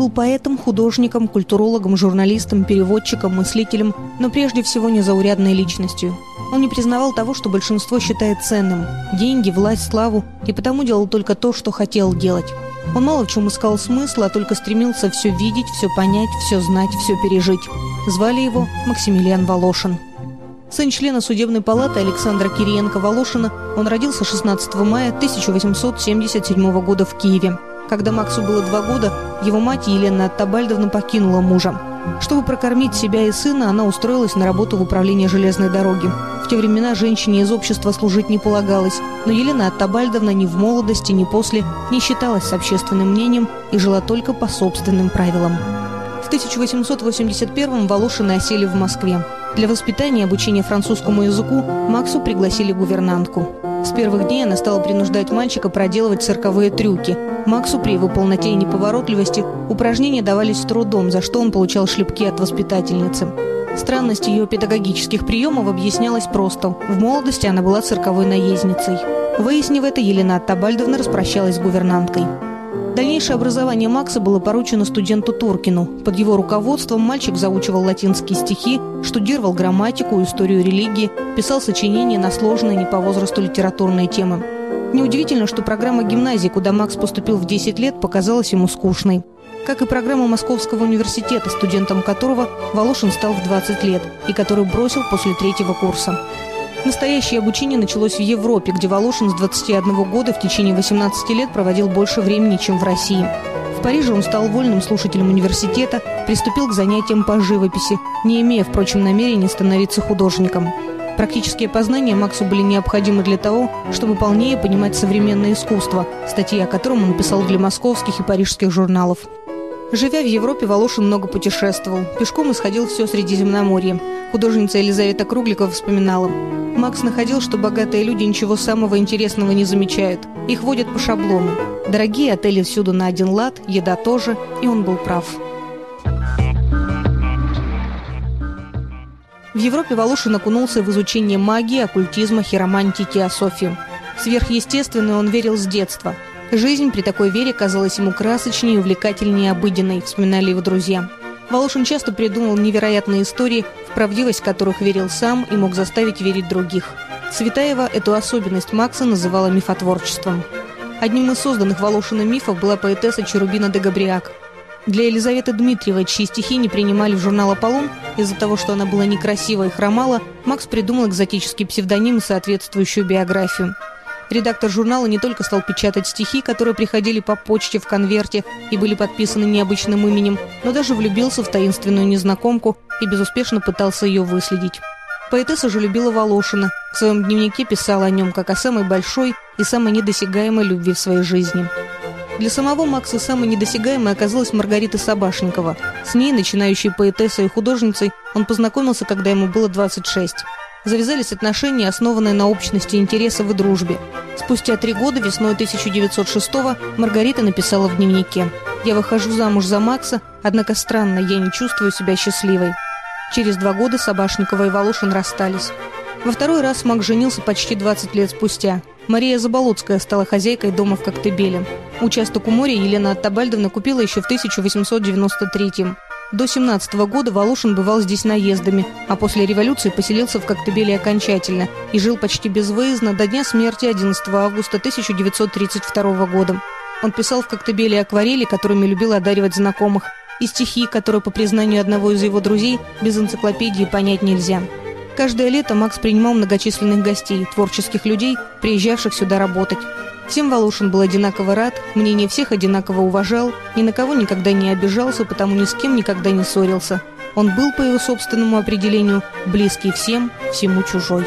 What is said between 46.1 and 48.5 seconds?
В 1881-м Волошины